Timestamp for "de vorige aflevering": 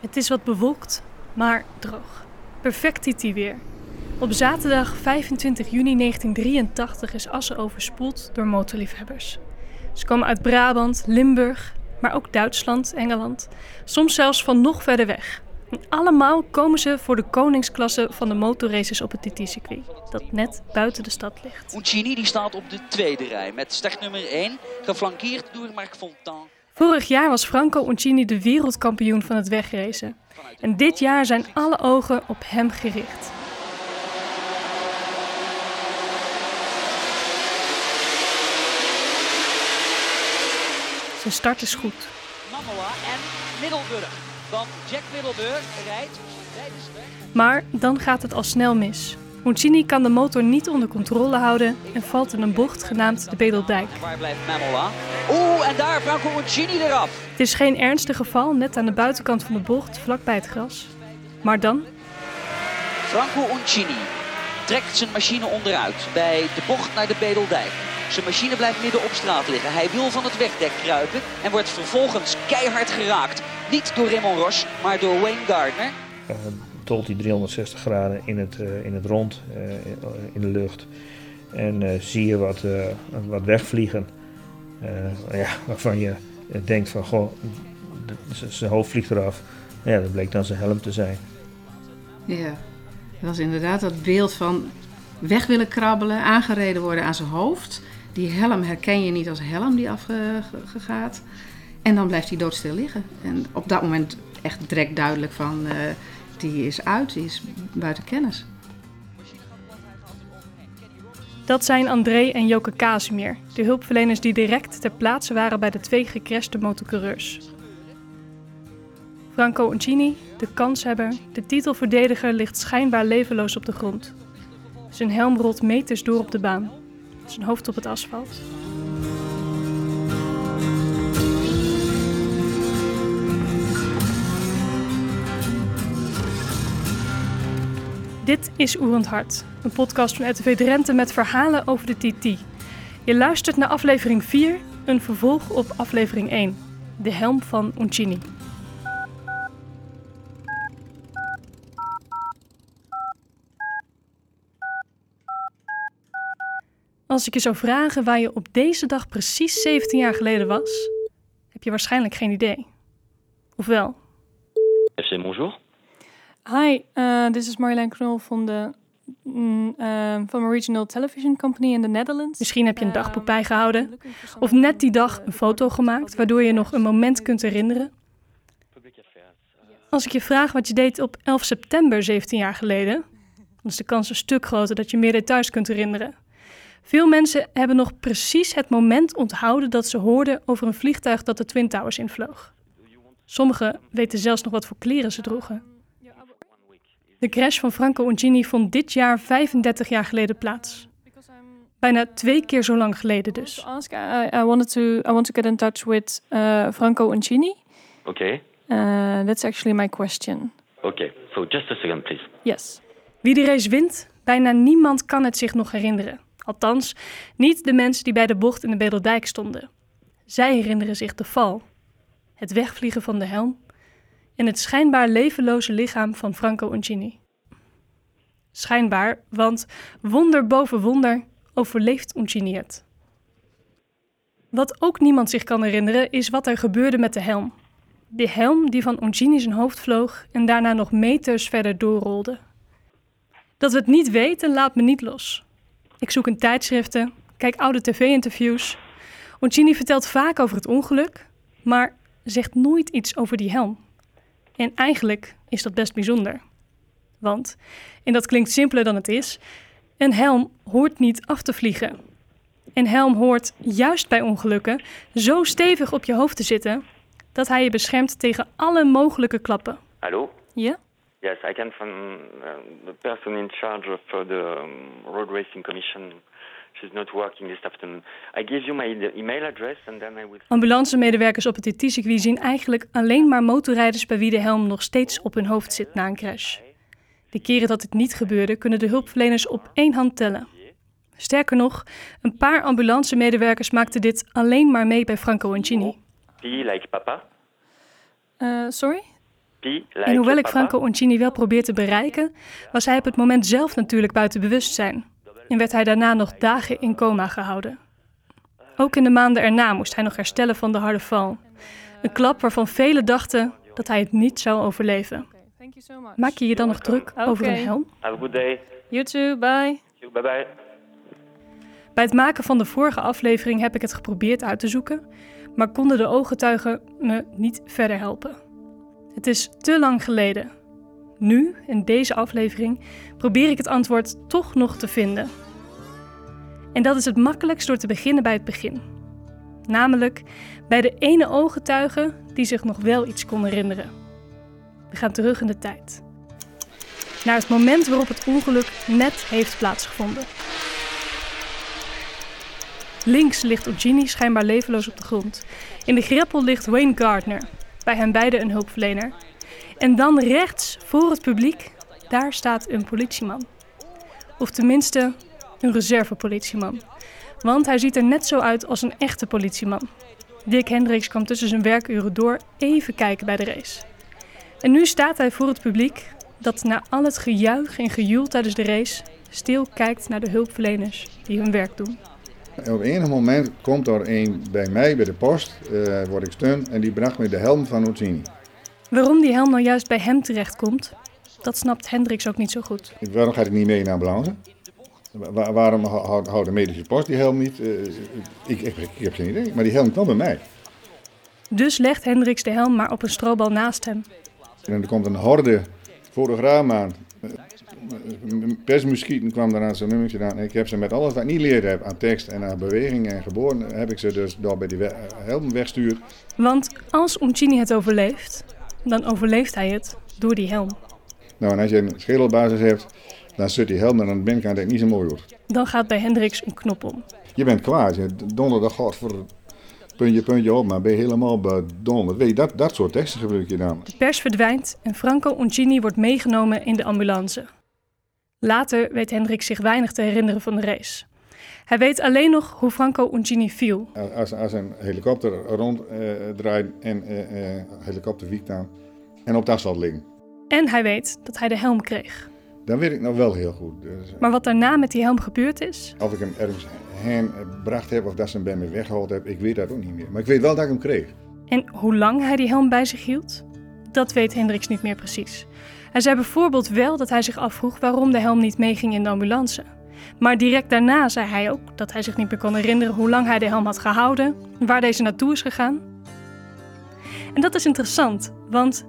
322.58-323.60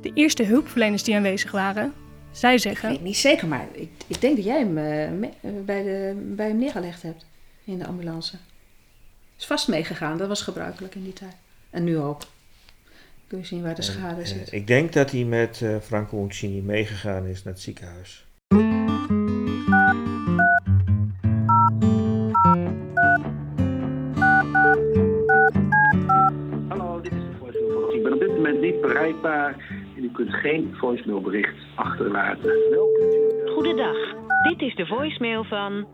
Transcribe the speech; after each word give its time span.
de 0.00 0.10
eerste 0.14 0.44
hulpverleners 0.44 1.02
die 1.02 1.16
aanwezig 1.16 1.50
waren, 1.50 1.92
zij 2.30 2.58
zeggen. 2.58 2.88
Ik 2.88 2.94
weet 2.94 3.04
niet 3.04 3.16
zeker, 3.16 3.48
maar 3.48 3.66
ik, 3.72 3.90
ik 4.06 4.20
denk 4.20 4.36
dat 4.36 4.44
jij 4.44 4.58
hem 4.58 4.78
uh, 4.78 5.28
bij, 5.64 5.82
de, 5.82 6.32
bij 6.36 6.48
hem 6.48 6.58
neergelegd 6.58 7.02
hebt 7.02 7.26
in 7.64 7.78
de 7.78 7.86
ambulance. 7.86 8.36
Is 9.38 9.46
vast 9.46 9.68
meegegaan, 9.68 10.18
dat 10.18 10.28
was 10.28 10.42
gebruikelijk 10.42 10.94
in 10.94 11.02
die 11.02 11.12
tijd. 11.12 11.34
En 11.70 11.84
nu 11.84 11.98
ook. 11.98 12.22
Kun 13.26 13.38
je 13.38 13.44
zien 13.44 13.62
waar 13.62 13.74
de 13.74 13.82
schade 13.82 14.26
zit. 14.26 14.52
ik 14.52 14.66
denk 14.66 14.92
dat 14.92 15.10
hij 15.10 15.24
met 15.24 15.60
uh, 15.60 15.76
Franco 15.82 16.22
Uncini 16.22 16.60
meegegaan 16.60 17.26
is 17.26 17.42
naar 17.42 17.52
het 17.52 17.62
ziekenhuis. 17.62 18.24
Bereikbaar 29.20 29.54
en 29.96 30.04
u 30.04 30.10
kunt 30.12 30.34
geen 30.34 30.74
voicemailbericht 30.76 31.54
achterlaten. 31.74 32.52
Goedendag, 33.46 33.96
dit 34.48 34.60
is 34.60 34.74
de 34.74 34.86
voicemail 34.86 35.44
van... 35.44 35.86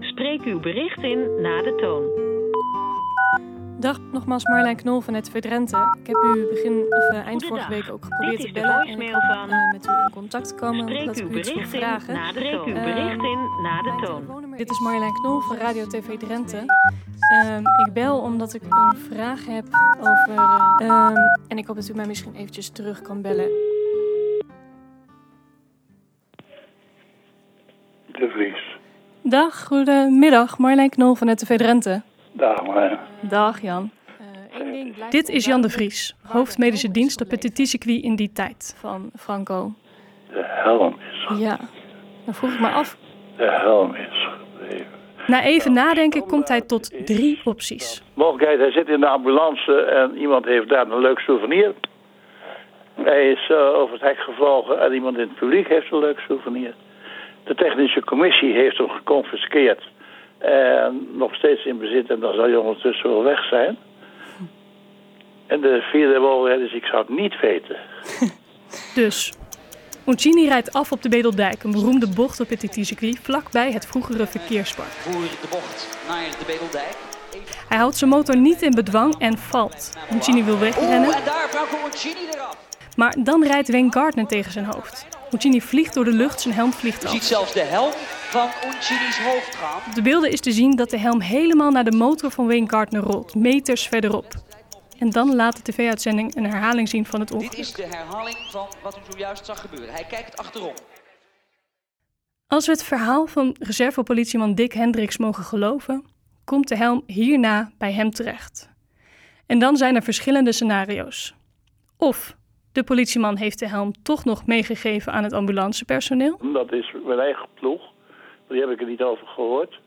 Spreek 0.00 0.42
uw 0.42 0.60
bericht 0.60 1.02
in 1.02 1.40
na 1.40 1.62
de 1.62 1.74
toon. 1.74 2.24
Dag, 3.80 3.98
nogmaals 4.12 4.44
Marlijn 4.44 4.76
Knol 4.76 5.00
van 5.00 5.14
het 5.14 5.30
Verdrenthe. 5.30 5.76
Ik 6.00 6.06
heb 6.06 6.16
u 6.16 6.46
begin 6.50 6.86
of 6.88 7.12
uh, 7.12 7.26
eind 7.26 7.46
vorige 7.46 7.68
week 7.68 7.90
ook 7.90 8.04
geprobeerd 8.04 8.40
te 8.40 8.52
bellen 8.52 8.86
en 8.86 9.10
van... 9.10 9.50
uh, 9.50 9.72
met 9.72 9.86
u 9.86 9.90
in 9.90 10.10
contact 10.12 10.48
te 10.48 10.54
komen 10.54 10.88
Spreek 10.88 11.00
omdat 11.00 11.16
ik 11.18 11.30
u 11.30 11.38
iets 11.38 11.54
wil 11.54 11.64
vragen. 11.64 12.14
Na 12.14 12.32
de 12.32 12.38
Spreek 12.38 12.64
uw 12.64 12.74
bericht 12.74 13.22
in 13.22 13.38
na 13.62 13.82
de 13.82 14.02
toon. 14.04 14.45
Dit 14.56 14.70
is 14.70 14.80
Marlijn 14.80 15.12
Knol 15.12 15.40
van 15.40 15.56
Radio 15.56 15.86
TV 15.86 16.16
Drenthe. 16.18 16.56
Um, 16.56 17.62
ik 17.86 17.92
bel 17.92 18.18
omdat 18.18 18.54
ik 18.54 18.62
een 18.62 18.96
vraag 18.96 19.46
heb 19.46 19.64
over... 19.98 20.38
Um, 20.82 21.14
en 21.48 21.58
ik 21.58 21.66
hoop 21.66 21.76
dat 21.76 21.88
u 21.88 21.94
mij 21.94 22.06
misschien 22.06 22.34
eventjes 22.34 22.68
terug 22.70 23.02
kan 23.02 23.22
bellen. 23.22 23.48
De 28.06 28.28
Vries. 28.28 28.78
Dag, 29.22 29.64
goedemiddag. 29.64 30.58
Marlijn 30.58 30.90
Knol 30.90 31.14
van 31.14 31.28
het 31.28 31.38
TV 31.38 31.56
Drenthe. 31.56 32.02
Dag 32.32 32.62
Marlijn. 32.62 32.98
Dag 33.20 33.62
Jan. 33.62 33.90
Uh, 34.60 35.10
Dit 35.10 35.28
is 35.28 35.44
Jan 35.44 35.62
de 35.62 35.70
Vries, 35.70 36.16
hoofdmedische 36.22 36.90
dienst 36.90 37.20
op 37.20 37.30
het 37.30 37.40
TT-circuit 37.40 38.02
in 38.02 38.16
die 38.16 38.32
tijd 38.32 38.74
van 38.78 39.10
Franco. 39.16 39.72
De 40.28 40.44
helm 40.46 40.96
is 41.00 41.38
Ja, 41.38 41.58
dan 42.24 42.34
vroeg 42.34 42.52
ik 42.52 42.60
me 42.60 42.68
af. 42.68 42.96
De 43.36 43.50
helm 43.50 43.94
is. 43.94 44.15
Na 45.26 45.42
even 45.42 45.72
nadenken 45.72 46.26
komt 46.26 46.48
hij 46.48 46.60
tot 46.60 47.06
drie 47.06 47.40
opties. 47.44 48.02
Mogelijkheid, 48.14 48.58
hij 48.58 48.70
zit 48.70 48.88
in 48.88 49.00
de 49.00 49.06
ambulance 49.06 49.80
en 49.80 50.18
iemand 50.18 50.44
heeft 50.44 50.68
daar 50.68 50.90
een 50.90 51.00
leuk 51.00 51.18
souvenir. 51.18 51.74
Hij 52.94 53.30
is 53.30 53.48
uh, 53.50 53.58
over 53.58 53.92
het 53.92 54.02
hek 54.02 54.18
gevlogen 54.18 54.80
en 54.80 54.92
iemand 54.92 55.16
in 55.16 55.28
het 55.28 55.34
publiek 55.34 55.68
heeft 55.68 55.92
een 55.92 55.98
leuk 55.98 56.18
souvenir. 56.18 56.74
De 57.44 57.54
technische 57.54 58.04
commissie 58.04 58.52
heeft 58.52 58.78
hem 58.78 58.88
geconfiskeerd 58.88 59.82
en 60.38 61.08
nog 61.12 61.34
steeds 61.34 61.64
in 61.64 61.78
bezit 61.78 62.10
en 62.10 62.20
dan 62.20 62.34
zal 62.34 62.44
hij 62.44 62.56
ondertussen 62.56 63.10
wel 63.10 63.22
weg 63.22 63.44
zijn. 63.48 63.78
En 65.46 65.60
de 65.60 65.80
vierde 65.82 66.18
mogelijkheid 66.18 66.68
is, 66.68 66.76
ik 66.76 66.84
zou 66.84 66.98
het 66.98 67.08
niet 67.08 67.40
weten. 67.40 67.76
dus, 69.02 69.38
Uncini 70.06 70.48
rijdt 70.48 70.72
af 70.72 70.92
op 70.92 71.02
de 71.02 71.08
Bedeldijk, 71.08 71.62
een 71.62 71.70
beroemde 71.70 72.08
bocht 72.08 72.40
op 72.40 72.48
het 72.48 72.60
TT-circuit, 72.60 73.18
vlakbij 73.22 73.72
het 73.72 73.86
vroegere 73.86 74.26
verkeerspark. 74.26 74.88
Voor 74.88 75.12
de 75.20 75.48
bocht 75.50 75.88
naar 76.08 76.24
de 76.38 76.44
Bedeldijk. 76.46 76.96
Hij 77.68 77.78
houdt 77.78 77.96
zijn 77.96 78.10
motor 78.10 78.36
niet 78.36 78.62
in 78.62 78.70
bedwang 78.70 79.14
en 79.18 79.38
valt. 79.38 79.92
Uncini 80.12 80.44
wil 80.44 80.58
wegrennen. 80.58 81.08
Oeh, 81.08 81.16
en 81.16 81.24
daar 81.24 81.48
Franco 81.48 81.86
Uncini 81.86 82.20
eraf. 82.34 82.56
Maar 82.96 83.14
dan 83.18 83.44
rijdt 83.44 83.70
Wayne 83.70 83.92
Gardner 83.92 84.26
tegen 84.26 84.52
zijn 84.52 84.64
hoofd. 84.64 85.06
Uncini 85.32 85.60
vliegt 85.60 85.94
door 85.94 86.04
de 86.04 86.12
lucht, 86.12 86.40
zijn 86.40 86.54
helm 86.54 86.72
vliegt 86.72 87.02
Je 87.02 87.08
af. 87.08 87.14
ziet 87.14 87.24
zelfs 87.24 87.52
de 87.52 87.60
helm 87.60 87.92
van 88.30 88.48
Uncini's 88.66 89.18
hoofd 89.18 89.54
gaan. 89.54 89.80
Op 89.88 89.94
de 89.94 90.02
beelden 90.02 90.30
is 90.30 90.40
te 90.40 90.52
zien 90.52 90.76
dat 90.76 90.90
de 90.90 90.98
helm 90.98 91.20
helemaal 91.20 91.70
naar 91.70 91.84
de 91.84 91.96
motor 91.96 92.30
van 92.30 92.46
Wayne 92.46 92.68
Gardner 92.68 93.02
rolt, 93.02 93.34
meters 93.34 93.86
verderop. 93.86 94.34
En 94.98 95.10
dan 95.10 95.34
laat 95.34 95.56
de 95.56 95.72
tv-uitzending 95.72 96.36
een 96.36 96.44
herhaling 96.46 96.88
zien 96.88 97.04
van 97.04 97.20
het 97.20 97.28
Dit 97.28 97.36
ongeluk. 97.38 97.58
is 97.58 97.72
de 97.72 97.86
herhaling 97.86 98.36
van 98.50 98.66
wat 98.82 98.98
u 98.98 99.12
zojuist 99.12 99.44
zag 99.46 99.60
gebeuren. 99.60 99.94
Hij 99.94 100.04
kijkt 100.04 100.36
achterom. 100.36 100.74
Als 102.46 102.66
we 102.66 102.72
het 102.72 102.84
verhaal 102.84 103.26
van 103.26 103.56
reservepolitieman 103.58 104.54
Dick 104.54 104.72
Hendricks 104.72 105.18
mogen 105.18 105.44
geloven, 105.44 106.04
komt 106.44 106.68
de 106.68 106.76
helm 106.76 107.02
hierna 107.06 107.70
bij 107.78 107.92
hem 107.92 108.10
terecht. 108.10 108.70
En 109.46 109.58
dan 109.58 109.76
zijn 109.76 109.94
er 109.96 110.02
verschillende 110.02 110.52
scenario's. 110.52 111.34
Of 111.98 112.36
de 112.72 112.84
politieman 112.84 113.36
heeft 113.36 113.58
de 113.58 113.68
helm 113.68 113.92
toch 114.02 114.24
nog 114.24 114.46
meegegeven 114.46 115.12
aan 115.12 115.22
het 115.22 115.32
ambulancepersoneel. 115.32 116.38
Dat 116.52 116.72
is 116.72 116.92
mijn 117.04 117.18
eigen 117.18 117.46
ploeg. 117.54 117.82
Die 118.48 118.60
heb 118.60 118.70
ik 118.70 118.80
er 118.80 118.86
niet 118.86 119.02
over 119.02 119.26
gehoord. 119.26 119.80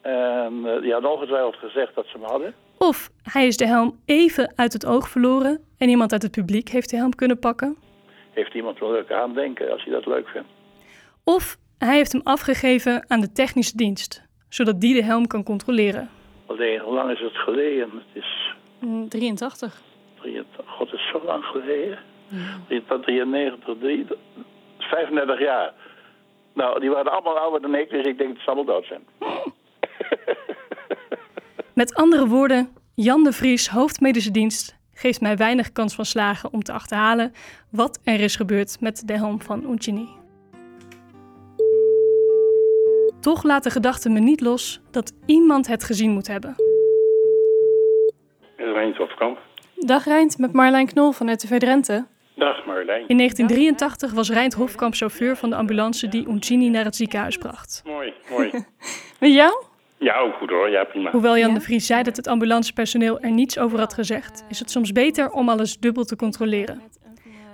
En 0.00 0.66
eh, 0.66 0.80
die 0.80 0.92
had 0.92 1.04
ongetwijfeld 1.04 1.56
gezegd 1.56 1.94
dat 1.94 2.06
ze 2.06 2.18
hem 2.18 2.28
hadden. 2.28 2.54
Of 2.82 3.10
hij 3.22 3.46
is 3.46 3.56
de 3.56 3.66
helm 3.66 4.00
even 4.04 4.52
uit 4.56 4.72
het 4.72 4.86
oog 4.86 5.08
verloren 5.08 5.60
en 5.78 5.88
iemand 5.88 6.12
uit 6.12 6.22
het 6.22 6.30
publiek 6.30 6.68
heeft 6.68 6.90
de 6.90 6.96
helm 6.96 7.14
kunnen 7.14 7.38
pakken. 7.38 7.76
Heeft 8.30 8.54
iemand 8.54 8.78
wel 8.78 8.92
leuk 8.92 9.12
aandenken 9.12 9.72
als 9.72 9.84
hij 9.84 9.92
dat 9.92 10.06
leuk 10.06 10.28
vindt. 10.28 10.48
Of 11.24 11.56
hij 11.78 11.96
heeft 11.96 12.12
hem 12.12 12.20
afgegeven 12.24 13.04
aan 13.08 13.20
de 13.20 13.32
technische 13.32 13.76
dienst, 13.76 14.22
zodat 14.48 14.80
die 14.80 14.94
de 14.94 15.02
helm 15.02 15.26
kan 15.26 15.42
controleren. 15.42 16.10
Alleen, 16.46 16.80
hoe 16.80 16.94
lang 16.94 17.10
is 17.10 17.20
het 17.20 17.36
geleden? 17.36 17.90
Het 17.90 18.22
is, 18.22 18.54
83. 19.08 19.82
23 20.14 20.74
god, 20.76 20.90
het 20.90 21.00
is 21.00 21.08
zo 21.08 21.22
lang 21.24 21.44
geleden. 21.44 21.98
93, 22.68 23.76
3, 23.78 24.06
35 24.78 25.40
jaar. 25.40 25.72
Nou, 26.52 26.80
die 26.80 26.90
waren 26.90 27.12
allemaal 27.12 27.38
ouder 27.38 27.60
dan 27.60 27.74
ik, 27.74 27.90
dus 27.90 28.06
ik 28.06 28.18
denk 28.18 28.34
dat 28.34 28.42
ze 28.42 28.46
allemaal 28.46 28.74
dood 28.74 28.86
zijn. 28.86 29.02
Met 31.74 31.94
andere 31.94 32.26
woorden, 32.26 32.68
Jan 32.94 33.24
de 33.24 33.32
Vries, 33.32 33.68
hoofdmedische 33.68 34.30
dienst, 34.30 34.76
geeft 34.94 35.20
mij 35.20 35.36
weinig 35.36 35.72
kans 35.72 35.94
van 35.94 36.04
slagen 36.04 36.52
om 36.52 36.62
te 36.62 36.72
achterhalen 36.72 37.32
wat 37.70 38.00
er 38.04 38.20
is 38.20 38.36
gebeurd 38.36 38.80
met 38.80 39.02
de 39.06 39.16
helm 39.16 39.42
van 39.42 39.70
Uncini. 39.70 40.08
Toch 43.20 43.42
laat 43.42 43.62
de 43.62 43.70
gedachte 43.70 44.08
me 44.08 44.20
niet 44.20 44.40
los 44.40 44.80
dat 44.90 45.12
iemand 45.26 45.66
het 45.66 45.84
gezien 45.84 46.10
moet 46.10 46.26
hebben. 46.26 46.54
Reint 48.56 48.96
Hofkamp. 48.96 49.38
Dag 49.76 50.04
Rijnt, 50.04 50.38
met 50.38 50.52
Marlijn 50.52 50.86
Knol 50.86 51.12
van 51.12 51.32
RTV 51.32 51.58
Drenthe. 51.58 52.06
Dag 52.36 52.66
Marlijn. 52.66 53.08
In 53.08 53.16
1983 53.16 54.12
was 54.12 54.30
Rijnt 54.30 54.54
Hofkamp 54.54 54.94
chauffeur 54.94 55.36
van 55.36 55.50
de 55.50 55.56
ambulance 55.56 56.08
die 56.08 56.28
Uncini 56.28 56.68
naar 56.68 56.84
het 56.84 56.96
ziekenhuis 56.96 57.38
bracht. 57.38 57.82
Mooi, 57.86 58.12
mooi. 58.30 58.50
Met 59.20 59.32
jou? 59.32 59.70
Ja, 60.02 60.18
ook 60.18 60.34
goed 60.34 60.50
hoor. 60.50 60.70
Ja, 60.70 60.84
prima. 60.84 61.10
Hoewel 61.10 61.36
Jan 61.38 61.54
de 61.54 61.60
Vries 61.60 61.86
zei 61.86 62.02
dat 62.02 62.16
het 62.16 62.26
ambulancepersoneel 62.28 63.20
er 63.20 63.30
niets 63.30 63.58
over 63.58 63.78
had 63.78 63.94
gezegd, 63.94 64.44
is 64.48 64.58
het 64.58 64.70
soms 64.70 64.92
beter 64.92 65.30
om 65.30 65.48
alles 65.48 65.78
dubbel 65.78 66.04
te 66.04 66.16
controleren. 66.16 66.82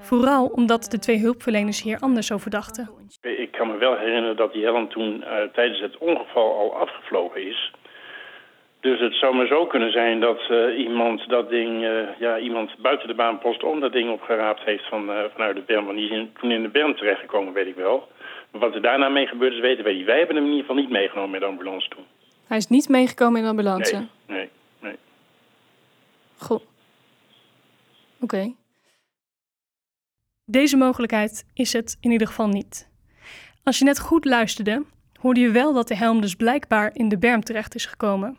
Vooral 0.00 0.46
omdat 0.46 0.84
de 0.90 0.98
twee 0.98 1.18
hulpverleners 1.18 1.82
hier 1.82 1.98
anders 2.00 2.32
over 2.32 2.50
dachten. 2.50 2.90
Ik 3.20 3.50
kan 3.52 3.66
me 3.70 3.76
wel 3.76 3.96
herinneren 3.96 4.36
dat 4.36 4.52
die 4.52 4.62
helm 4.64 4.88
toen 4.88 5.22
eh, 5.22 5.42
tijdens 5.52 5.80
het 5.80 5.98
ongeval 5.98 6.58
al 6.58 6.76
afgevlogen 6.76 7.46
is. 7.46 7.72
Dus 8.80 9.00
het 9.00 9.14
zou 9.14 9.34
maar 9.36 9.46
zo 9.46 9.66
kunnen 9.66 9.92
zijn 9.92 10.20
dat 10.20 10.40
eh, 10.50 10.78
iemand 10.78 11.28
dat 11.28 11.48
ding, 11.50 11.84
eh, 11.84 11.90
ja, 12.18 12.38
iemand 12.38 12.70
buiten 12.78 13.08
de 13.08 13.14
baanpost 13.14 13.62
om 13.64 13.80
dat 13.80 13.92
ding 13.92 14.10
opgeraapt 14.10 14.60
heeft 14.64 14.88
van, 14.88 15.10
eh, 15.12 15.16
vanuit 15.34 15.56
de 15.56 15.62
berm. 15.66 15.84
Want 15.84 15.96
die 15.96 16.06
is 16.10 16.16
in- 16.16 16.32
toen 16.40 16.50
in 16.50 16.62
de 16.62 16.68
berm 16.68 16.96
terechtgekomen, 16.96 17.52
weet 17.52 17.66
ik 17.66 17.74
wel. 17.76 18.08
Maar 18.50 18.60
wat 18.60 18.74
er 18.74 18.82
daarna 18.82 19.08
mee 19.08 19.26
gebeurd 19.26 19.52
is, 19.52 19.60
weten 19.60 19.84
wij 19.84 19.92
niet. 19.94 20.06
Wij 20.06 20.18
hebben 20.18 20.36
hem 20.36 20.44
in 20.44 20.50
ieder 20.50 20.66
geval 20.66 20.82
niet 20.82 20.90
meegenomen 20.92 21.30
met 21.30 21.40
de 21.40 21.46
ambulance 21.46 21.88
toen. 21.88 22.04
Hij 22.48 22.56
is 22.56 22.66
niet 22.66 22.88
meegekomen 22.88 23.36
in 23.36 23.42
de 23.42 23.50
ambulance. 23.50 23.94
Nee, 23.94 24.08
nee, 24.26 24.50
nee. 24.80 24.96
Goh. 26.36 26.60
Oké. 28.20 28.54
Deze 30.44 30.76
mogelijkheid 30.76 31.44
is 31.54 31.72
het 31.72 31.96
in 32.00 32.10
ieder 32.10 32.26
geval 32.26 32.48
niet. 32.48 32.88
Als 33.62 33.78
je 33.78 33.84
net 33.84 34.00
goed 34.00 34.24
luisterde, 34.24 34.84
hoorde 35.20 35.40
je 35.40 35.50
wel 35.50 35.72
dat 35.72 35.88
de 35.88 35.96
helm 35.96 36.20
dus 36.20 36.34
blijkbaar 36.34 36.90
in 36.92 37.08
de 37.08 37.18
berm 37.18 37.42
terecht 37.42 37.74
is 37.74 37.86
gekomen. 37.86 38.38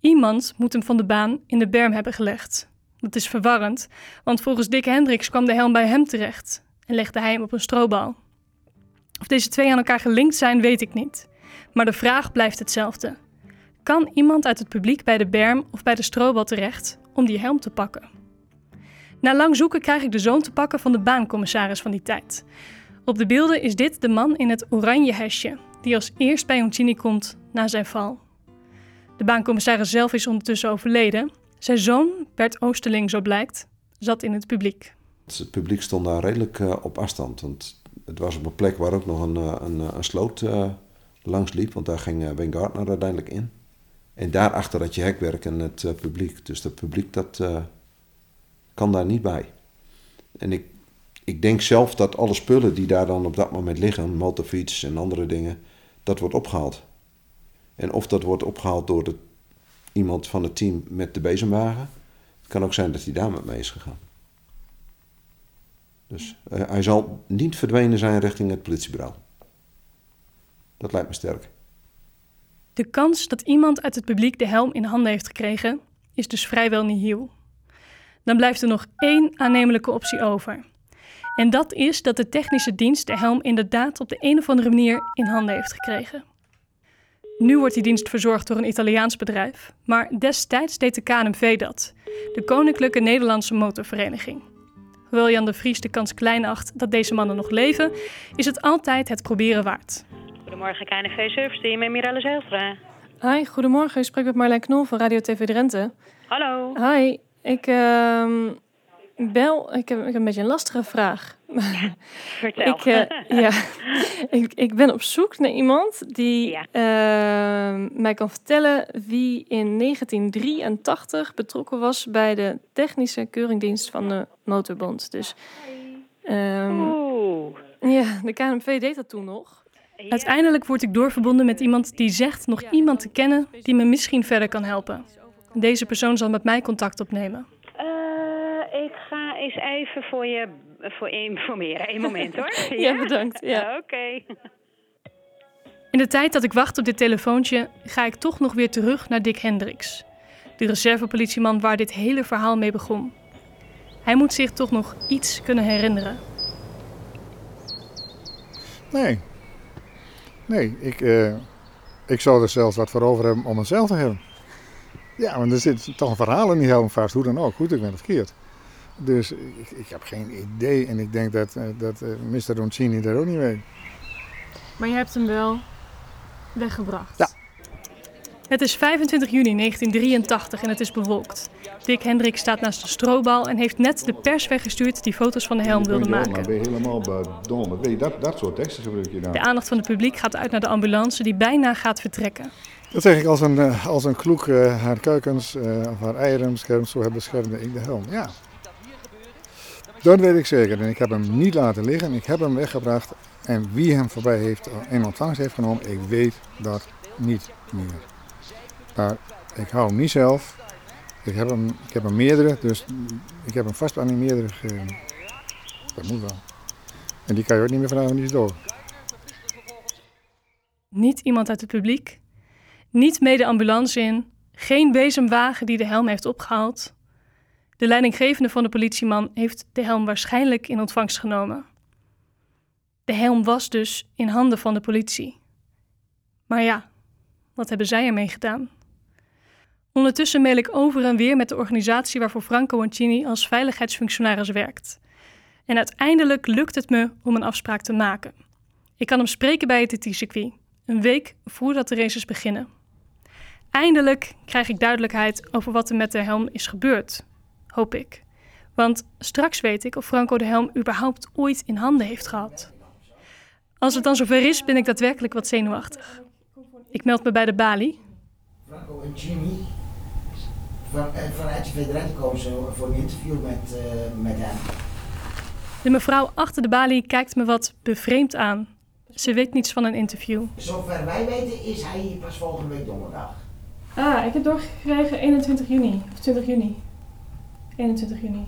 Iemand 0.00 0.54
moet 0.56 0.72
hem 0.72 0.82
van 0.82 0.96
de 0.96 1.04
baan 1.04 1.40
in 1.46 1.58
de 1.58 1.68
berm 1.68 1.92
hebben 1.92 2.12
gelegd. 2.12 2.68
Dat 2.98 3.16
is 3.16 3.28
verwarrend, 3.28 3.88
want 4.24 4.40
volgens 4.40 4.68
Dick 4.68 4.84
Hendricks 4.84 5.30
kwam 5.30 5.44
de 5.44 5.54
helm 5.54 5.72
bij 5.72 5.86
hem 5.86 6.04
terecht 6.04 6.62
en 6.86 6.94
legde 6.94 7.20
hij 7.20 7.32
hem 7.32 7.42
op 7.42 7.52
een 7.52 7.60
strobal. 7.60 8.16
Of 9.20 9.26
deze 9.26 9.48
twee 9.48 9.70
aan 9.70 9.78
elkaar 9.78 10.00
gelinkt 10.00 10.34
zijn, 10.34 10.60
weet 10.60 10.80
ik 10.80 10.94
niet. 10.94 11.27
Maar 11.78 11.86
de 11.86 11.92
vraag 11.92 12.32
blijft 12.32 12.58
hetzelfde. 12.58 13.16
Kan 13.82 14.10
iemand 14.14 14.46
uit 14.46 14.58
het 14.58 14.68
publiek 14.68 15.04
bij 15.04 15.18
de 15.18 15.26
berm 15.26 15.64
of 15.70 15.82
bij 15.82 15.94
de 15.94 16.02
strobal 16.02 16.44
terecht 16.44 16.98
om 17.14 17.26
die 17.26 17.38
helm 17.38 17.60
te 17.60 17.70
pakken? 17.70 18.08
Na 19.20 19.36
lang 19.36 19.56
zoeken 19.56 19.80
krijg 19.80 20.02
ik 20.02 20.12
de 20.12 20.18
zoon 20.18 20.42
te 20.42 20.52
pakken 20.52 20.80
van 20.80 20.92
de 20.92 20.98
baancommissaris 20.98 21.82
van 21.82 21.90
die 21.90 22.02
tijd. 22.02 22.44
Op 23.04 23.18
de 23.18 23.26
beelden 23.26 23.62
is 23.62 23.74
dit 23.74 24.00
de 24.00 24.08
man 24.08 24.36
in 24.36 24.50
het 24.50 24.66
oranje 24.70 25.12
hesje, 25.12 25.58
die 25.82 25.94
als 25.94 26.12
eerst 26.16 26.46
bij 26.46 26.60
Uncini 26.60 26.94
komt 26.94 27.36
na 27.52 27.68
zijn 27.68 27.86
val. 27.86 28.18
De 29.16 29.24
baancommissaris 29.24 29.90
zelf 29.90 30.12
is 30.12 30.26
ondertussen 30.26 30.70
overleden. 30.70 31.30
Zijn 31.58 31.78
zoon, 31.78 32.08
Bert 32.34 32.60
Oosterling, 32.60 33.10
zo 33.10 33.20
blijkt, 33.20 33.66
zat 33.98 34.22
in 34.22 34.32
het 34.32 34.46
publiek. 34.46 34.94
Het 35.26 35.50
publiek 35.50 35.82
stond 35.82 36.04
daar 36.04 36.20
redelijk 36.20 36.58
eh, 36.58 36.76
op 36.82 36.98
afstand. 36.98 37.40
Want 37.40 37.82
het 38.04 38.18
was 38.18 38.36
op 38.36 38.46
een 38.46 38.54
plek 38.54 38.78
waar 38.78 38.92
ook 38.92 39.06
nog 39.06 39.22
een, 39.22 39.36
eh, 39.36 39.56
een, 39.60 39.80
eh, 39.80 39.88
een 39.96 40.04
sloot 40.04 40.42
langs 41.28 41.52
liep. 41.52 41.72
Want 41.72 41.86
daar 41.86 41.98
ging 41.98 42.22
uh, 42.22 42.30
Wayne 42.30 42.52
Gardner 42.52 42.88
uiteindelijk 42.88 43.28
in. 43.28 43.50
En 44.18 44.30
daarachter 44.30 44.80
had 44.80 44.94
je 44.94 45.02
hekwerk 45.02 45.44
en 45.44 45.58
het 45.58 45.84
eh, 45.84 45.92
publiek. 45.92 46.46
Dus 46.46 46.62
dat 46.62 46.74
publiek 46.74 47.12
dat, 47.12 47.38
eh, 47.40 47.62
kan 48.74 48.92
daar 48.92 49.04
niet 49.04 49.22
bij. 49.22 49.52
En 50.38 50.52
ik, 50.52 50.64
ik 51.24 51.42
denk 51.42 51.60
zelf 51.60 51.94
dat 51.94 52.16
alle 52.16 52.34
spullen 52.34 52.74
die 52.74 52.86
daar 52.86 53.06
dan 53.06 53.26
op 53.26 53.36
dat 53.36 53.52
moment 53.52 53.78
liggen, 53.78 54.14
motorfiets 54.14 54.82
en 54.82 54.96
andere 54.96 55.26
dingen, 55.26 55.60
dat 56.02 56.18
wordt 56.18 56.34
opgehaald. 56.34 56.82
En 57.74 57.92
of 57.92 58.06
dat 58.06 58.22
wordt 58.22 58.42
opgehaald 58.42 58.86
door 58.86 59.04
de, 59.04 59.14
iemand 59.92 60.26
van 60.26 60.42
het 60.42 60.56
team 60.56 60.84
met 60.88 61.14
de 61.14 61.20
bezemwagen. 61.20 61.90
Het 62.40 62.50
kan 62.50 62.64
ook 62.64 62.74
zijn 62.74 62.92
dat 62.92 63.04
hij 63.04 63.12
daar 63.12 63.30
met 63.30 63.44
mee 63.44 63.58
is 63.58 63.70
gegaan. 63.70 63.98
Dus 66.06 66.36
eh, 66.50 66.68
hij 66.68 66.82
zal 66.82 67.24
niet 67.26 67.56
verdwenen 67.56 67.98
zijn 67.98 68.20
richting 68.20 68.50
het 68.50 68.62
politiebureau. 68.62 69.14
Dat 70.78 70.92
lijkt 70.92 71.08
me 71.08 71.14
sterk. 71.14 71.48
De 72.72 72.84
kans 72.84 73.28
dat 73.28 73.40
iemand 73.40 73.82
uit 73.82 73.94
het 73.94 74.04
publiek 74.04 74.38
de 74.38 74.46
helm 74.46 74.72
in 74.72 74.84
handen 74.84 75.10
heeft 75.10 75.26
gekregen, 75.26 75.80
is 76.14 76.28
dus 76.28 76.46
vrijwel 76.46 76.84
nihil. 76.84 77.30
Dan 78.24 78.36
blijft 78.36 78.62
er 78.62 78.68
nog 78.68 78.86
één 78.96 79.32
aannemelijke 79.36 79.90
optie 79.90 80.20
over. 80.20 80.64
En 81.34 81.50
dat 81.50 81.72
is 81.72 82.02
dat 82.02 82.16
de 82.16 82.28
technische 82.28 82.74
dienst 82.74 83.06
de 83.06 83.18
helm 83.18 83.42
inderdaad 83.42 84.00
op 84.00 84.08
de 84.08 84.16
een 84.20 84.38
of 84.38 84.48
andere 84.48 84.68
manier 84.68 85.02
in 85.12 85.26
handen 85.26 85.54
heeft 85.54 85.72
gekregen. 85.72 86.24
Nu 87.38 87.58
wordt 87.58 87.74
die 87.74 87.82
dienst 87.82 88.08
verzorgd 88.08 88.46
door 88.46 88.56
een 88.56 88.68
Italiaans 88.68 89.16
bedrijf, 89.16 89.72
maar 89.84 90.10
destijds 90.18 90.78
deed 90.78 90.94
de 90.94 91.00
KNMV 91.00 91.56
dat, 91.56 91.92
de 92.34 92.42
Koninklijke 92.44 93.00
Nederlandse 93.00 93.54
Motorvereniging. 93.54 94.42
Hoewel 95.08 95.30
Jan 95.30 95.44
de 95.44 95.52
Vries 95.52 95.80
de 95.80 95.88
kans 95.88 96.14
klein 96.14 96.44
acht 96.44 96.78
dat 96.78 96.90
deze 96.90 97.14
mannen 97.14 97.36
nog 97.36 97.50
leven, 97.50 97.92
is 98.34 98.46
het 98.46 98.60
altijd 98.60 99.08
het 99.08 99.22
proberen 99.22 99.64
waard. 99.64 100.04
Goedemorgen, 100.48 100.86
KNV 100.86 101.30
Service 101.30 101.60
Team 101.60 101.82
en 101.82 101.92
Mirelle 101.92 102.20
Zijlstra. 102.20 102.76
Hi, 103.20 103.44
goedemorgen. 103.44 104.00
U 104.00 104.04
spreekt 104.04 104.26
met 104.26 104.36
Marlijn 104.36 104.60
Knol 104.60 104.84
van 104.84 104.98
Radio 104.98 105.20
TV 105.20 105.46
Drenthe. 105.46 105.90
Hallo. 106.26 106.74
Hi, 106.74 107.16
ik 107.42 107.66
ehm, 107.66 108.52
bel. 109.16 109.74
Ik 109.74 109.88
heb, 109.88 109.98
ik 109.98 110.04
heb 110.04 110.14
een 110.14 110.24
beetje 110.24 110.40
een 110.40 110.46
lastige 110.46 110.82
vraag. 110.82 111.36
Vertel. 112.40 112.74
ik, 112.74 112.84
eh, 112.84 113.38
ja, 113.42 113.50
ik, 114.30 114.54
ik 114.54 114.74
ben 114.74 114.92
op 114.92 115.02
zoek 115.02 115.38
naar 115.38 115.50
iemand 115.50 116.14
die 116.14 116.58
ehm, 116.70 117.88
mij 118.02 118.14
kan 118.14 118.30
vertellen 118.30 118.86
wie 119.06 119.44
in 119.48 119.78
1983 119.78 121.34
betrokken 121.34 121.80
was 121.80 122.06
bij 122.06 122.34
de 122.34 122.58
technische 122.72 123.26
keuringdienst 123.26 123.90
van 123.90 124.08
de 124.08 124.26
Motorbond. 124.44 125.10
Dus 125.10 125.34
ehm, 126.22 126.80
Oeh. 126.80 127.58
ja, 127.80 128.20
de 128.24 128.32
KNMV 128.32 128.80
deed 128.80 128.96
dat 128.96 129.08
toen 129.08 129.24
nog. 129.24 129.66
Uiteindelijk 130.06 130.66
word 130.66 130.82
ik 130.82 130.94
doorverbonden 130.94 131.46
met 131.46 131.60
iemand 131.60 131.96
die 131.96 132.08
zegt 132.08 132.46
nog 132.46 132.62
iemand 132.70 133.00
te 133.00 133.08
kennen 133.08 133.48
die 133.62 133.74
me 133.74 133.84
misschien 133.84 134.24
verder 134.24 134.48
kan 134.48 134.64
helpen. 134.64 135.04
Deze 135.54 135.86
persoon 135.86 136.16
zal 136.16 136.30
met 136.30 136.44
mij 136.44 136.60
contact 136.60 137.00
opnemen. 137.00 137.46
Eh, 137.76 138.82
ik 138.84 138.92
ga 139.08 139.36
eens 139.36 139.56
even 139.56 140.02
voor 140.02 140.26
je 140.26 140.48
voor 140.80 141.08
informeren. 141.08 141.94
Eén 141.94 142.00
moment 142.00 142.36
hoor. 142.36 142.52
Ja, 142.78 142.98
bedankt, 142.98 143.40
ja. 143.40 143.76
Oké. 143.76 144.22
In 145.90 145.98
de 145.98 146.06
tijd 146.06 146.32
dat 146.32 146.42
ik 146.42 146.52
wacht 146.52 146.78
op 146.78 146.84
dit 146.84 146.96
telefoontje, 146.96 147.68
ga 147.84 148.04
ik 148.04 148.14
toch 148.14 148.40
nog 148.40 148.52
weer 148.52 148.70
terug 148.70 149.08
naar 149.08 149.22
Dick 149.22 149.38
Hendricks, 149.38 150.04
de 150.56 150.66
reservepolitieman 150.66 151.60
waar 151.60 151.76
dit 151.76 151.92
hele 151.92 152.24
verhaal 152.24 152.56
mee 152.56 152.72
begon. 152.72 153.12
Hij 154.04 154.16
moet 154.16 154.32
zich 154.32 154.50
toch 154.50 154.70
nog 154.70 154.96
iets 155.08 155.42
kunnen 155.42 155.64
herinneren. 155.64 156.16
Nee. 158.90 159.18
Nee, 160.48 160.76
ik, 160.80 161.00
eh, 161.00 161.34
ik 162.06 162.20
zou 162.20 162.42
er 162.42 162.48
zelfs 162.48 162.76
wat 162.76 162.90
voor 162.90 163.02
over 163.02 163.24
hebben 163.24 163.44
om 163.44 163.58
het 163.58 163.66
zelf 163.66 163.88
te 163.88 163.94
hebben. 163.94 164.20
Ja, 165.16 165.38
want 165.38 165.52
er 165.52 165.58
zit 165.58 165.96
toch 165.96 166.10
een 166.10 166.16
verhaal 166.16 166.52
in 166.52 166.58
die 166.58 166.68
helm 166.68 166.90
vast, 166.90 167.14
hoe 167.14 167.22
dan 167.22 167.38
ook, 167.38 167.54
goed 167.54 167.72
ik 167.72 167.80
ben 167.80 167.92
of 167.92 167.98
verkeerd. 167.98 168.32
Dus 168.96 169.32
ik, 169.32 169.70
ik 169.70 169.88
heb 169.88 170.02
geen 170.02 170.30
idee 170.38 170.86
en 170.86 170.98
ik 170.98 171.12
denk 171.12 171.32
dat, 171.32 171.56
eh, 171.56 171.64
dat 171.78 172.02
eh, 172.02 172.08
Mr. 172.30 172.56
Roncini 172.56 173.00
dat 173.00 173.16
ook 173.16 173.26
niet 173.26 173.36
weet. 173.36 173.58
Maar 174.76 174.88
je 174.88 174.94
hebt 174.94 175.14
hem 175.14 175.26
wel 175.26 175.58
weggebracht. 176.52 177.18
Ja. 177.18 177.28
Het 178.48 178.60
is 178.60 178.76
25 178.76 179.30
juni 179.30 179.56
1983 179.56 180.62
en 180.62 180.68
het 180.68 180.80
is 180.80 180.92
bewolkt. 180.92 181.50
Dick 181.84 182.02
Hendrik 182.02 182.36
staat 182.36 182.60
naast 182.60 182.82
de 182.82 182.88
strobal 182.88 183.48
en 183.48 183.56
heeft 183.56 183.78
net 183.78 184.04
de 184.04 184.12
pers 184.12 184.48
weggestuurd 184.48 185.02
die 185.02 185.12
foto's 185.12 185.46
van 185.46 185.56
de 185.56 185.62
helm 185.62 185.84
wilde 185.84 186.08
Maar 186.08 186.18
maken. 186.18 186.42
ben 186.42 186.54
je 186.54 186.60
helemaal 186.60 187.02
je, 187.82 187.96
dat, 187.96 188.22
dat 188.22 188.38
soort 188.38 188.56
teksten 188.56 188.82
gebruik 188.82 189.12
je 189.12 189.20
dan. 189.20 189.32
De 189.32 189.40
aandacht 189.40 189.68
van 189.68 189.76
het 189.76 189.86
publiek 189.86 190.16
gaat 190.16 190.36
uit 190.36 190.50
naar 190.50 190.60
de 190.60 190.68
ambulance 190.68 191.22
die 191.22 191.34
bijna 191.34 191.74
gaat 191.74 192.00
vertrekken. 192.00 192.50
Dat 192.92 193.02
zeg 193.02 193.18
ik 193.18 193.26
als 193.26 193.40
een, 193.40 193.58
eh, 193.58 193.86
als 193.86 194.04
een 194.04 194.16
kloek 194.16 194.48
eh, 194.48 194.82
haar 194.82 195.00
kuikens 195.00 195.54
eh, 195.54 195.90
of 195.90 196.00
haar 196.00 196.16
eieren 196.16 196.52
beschermt, 196.52 196.88
zo 196.88 197.10
beschermde 197.10 197.60
ik 197.60 197.72
de 197.72 197.80
helm. 197.80 198.02
Ja. 198.10 198.30
Dat 200.02 200.20
weet 200.20 200.36
ik 200.36 200.46
zeker. 200.46 200.80
En 200.80 200.88
ik 200.88 200.98
heb 200.98 201.10
hem 201.10 201.38
niet 201.38 201.54
laten 201.54 201.84
liggen. 201.84 202.12
Ik 202.12 202.24
heb 202.24 202.40
hem 202.40 202.54
weggebracht. 202.54 203.12
En 203.44 203.70
wie 203.72 203.94
hem 203.94 204.10
voorbij 204.10 204.38
heeft 204.38 204.68
in 204.88 205.04
ontvangst 205.04 205.40
heeft 205.40 205.54
genomen, 205.54 205.90
ik 205.90 205.98
weet 206.08 206.34
dat 206.58 206.86
niet 207.16 207.50
meer. 207.72 208.17
Maar 208.98 209.16
ik 209.54 209.68
hou 209.68 209.88
hem 209.88 209.96
niet 209.96 210.10
zelf. 210.10 210.56
Ik 211.24 211.34
heb 211.34 211.48
hem, 211.48 211.66
ik 211.66 211.92
heb 211.92 212.02
hem 212.02 212.16
meerdere, 212.16 212.58
dus 212.60 212.84
ik 213.44 213.54
heb 213.54 213.64
hem 213.64 213.74
vast 213.74 213.98
aan 213.98 214.06
die 214.06 214.16
meerdere. 214.16 214.48
Dat 215.94 216.08
moet 216.08 216.20
wel. 216.20 216.36
En 217.26 217.34
die 217.34 217.44
kan 217.44 217.56
je 217.56 217.62
ook 217.62 217.70
niet 217.70 217.78
meer 217.78 217.88
vragen, 217.88 218.16
die 218.16 218.24
is 218.24 218.30
dood. 218.30 218.52
Niet 220.88 221.20
iemand 221.20 221.48
uit 221.48 221.60
het 221.60 221.70
publiek. 221.70 222.20
Niet 222.90 223.20
mee 223.20 223.36
de 223.36 223.46
ambulance 223.46 224.00
in. 224.00 224.32
Geen 224.52 224.92
bezemwagen 224.92 225.66
die 225.66 225.76
de 225.76 225.86
helm 225.86 226.08
heeft 226.08 226.26
opgehaald. 226.26 226.94
De 227.76 227.86
leidinggevende 227.86 228.48
van 228.48 228.62
de 228.62 228.68
politieman 228.68 229.30
heeft 229.34 229.66
de 229.72 229.82
helm 229.82 230.04
waarschijnlijk 230.04 230.68
in 230.68 230.80
ontvangst 230.80 231.18
genomen. 231.18 231.64
De 233.04 233.12
helm 233.12 233.44
was 233.44 233.68
dus 233.68 234.08
in 234.14 234.28
handen 234.28 234.58
van 234.58 234.74
de 234.74 234.80
politie. 234.80 235.40
Maar 236.46 236.62
ja, 236.62 236.90
wat 237.54 237.68
hebben 237.68 237.86
zij 237.86 238.06
ermee 238.06 238.28
gedaan? 238.28 238.70
Ondertussen 239.98 240.42
mail 240.42 240.56
ik 240.56 240.68
over 240.72 241.04
en 241.04 241.16
weer 241.16 241.36
met 241.36 241.48
de 241.48 241.56
organisatie 241.56 242.20
waarvoor 242.20 242.42
Franco 242.42 242.78
Oncini 242.78 243.26
als 243.26 243.48
veiligheidsfunctionaris 243.48 244.48
werkt. 244.48 245.00
En 245.64 245.76
uiteindelijk 245.76 246.46
lukt 246.46 246.74
het 246.74 246.90
me 246.90 247.10
om 247.22 247.36
een 247.36 247.42
afspraak 247.42 247.80
te 247.80 247.92
maken. 247.92 248.32
Ik 248.96 249.06
kan 249.06 249.18
hem 249.18 249.26
spreken 249.26 249.68
bij 249.68 249.80
het 249.80 250.00
TT-circuit, 250.00 250.52
een 250.86 251.00
week 251.00 251.34
voordat 251.44 251.88
de 251.88 251.94
races 251.94 252.24
beginnen. 252.24 252.68
Eindelijk 253.70 254.34
krijg 254.44 254.68
ik 254.68 254.78
duidelijkheid 254.78 255.48
over 255.54 255.72
wat 255.72 255.90
er 255.90 255.96
met 255.96 256.12
de 256.12 256.22
helm 256.22 256.48
is 256.52 256.66
gebeurd, 256.66 257.24
hoop 257.66 257.94
ik. 257.94 258.22
Want 258.74 259.06
straks 259.18 259.60
weet 259.60 259.84
ik 259.84 259.96
of 259.96 260.06
Franco 260.06 260.38
de 260.38 260.44
helm 260.44 260.70
überhaupt 260.76 261.28
ooit 261.34 261.62
in 261.66 261.76
handen 261.76 262.06
heeft 262.06 262.26
gehad. 262.26 262.72
Als 263.78 263.94
het 263.94 264.04
dan 264.04 264.16
zover 264.16 264.46
is, 264.46 264.64
ben 264.64 264.76
ik 264.76 264.84
daadwerkelijk 264.84 265.32
wat 265.32 265.46
zenuwachtig. 265.46 266.22
Ik 266.90 267.04
meld 267.04 267.24
me 267.24 267.32
bij 267.32 267.44
de 267.44 267.54
balie. 267.54 268.00
Franco 268.66 269.00
en 269.00 269.12
van, 270.92 271.14
eh, 271.14 271.22
vanuit 271.30 271.64
de 271.64 271.70
federatie 271.70 272.14
komen 272.14 272.38
ze 272.38 272.68
voor 272.76 272.86
een 272.86 272.94
interview 272.94 273.42
met, 273.42 273.76
eh, 273.76 274.20
met 274.20 274.34
hem. 274.36 274.56
De 275.82 275.90
mevrouw 275.90 276.30
achter 276.34 276.62
de 276.62 276.68
balie 276.68 277.06
kijkt 277.06 277.36
me 277.36 277.44
wat 277.44 277.74
bevreemd 277.82 278.36
aan. 278.36 278.66
Ze 279.14 279.34
weet 279.34 279.54
niets 279.54 279.72
van 279.72 279.84
een 279.84 279.94
interview. 279.94 280.42
Zover 280.56 281.04
wij 281.04 281.26
weten 281.26 281.64
is 281.64 281.82
hij 281.82 282.00
hier 282.00 282.16
pas 282.16 282.36
volgende 282.36 282.74
week 282.74 282.86
donderdag. 282.86 283.34
Ah, 283.94 284.26
ik 284.26 284.32
heb 284.32 284.44
doorgekregen 284.44 285.18
21 285.18 285.68
juni. 285.68 286.02
Of 286.12 286.18
20 286.20 286.46
juni. 286.46 286.76
21 287.76 288.20
juni. 288.20 288.46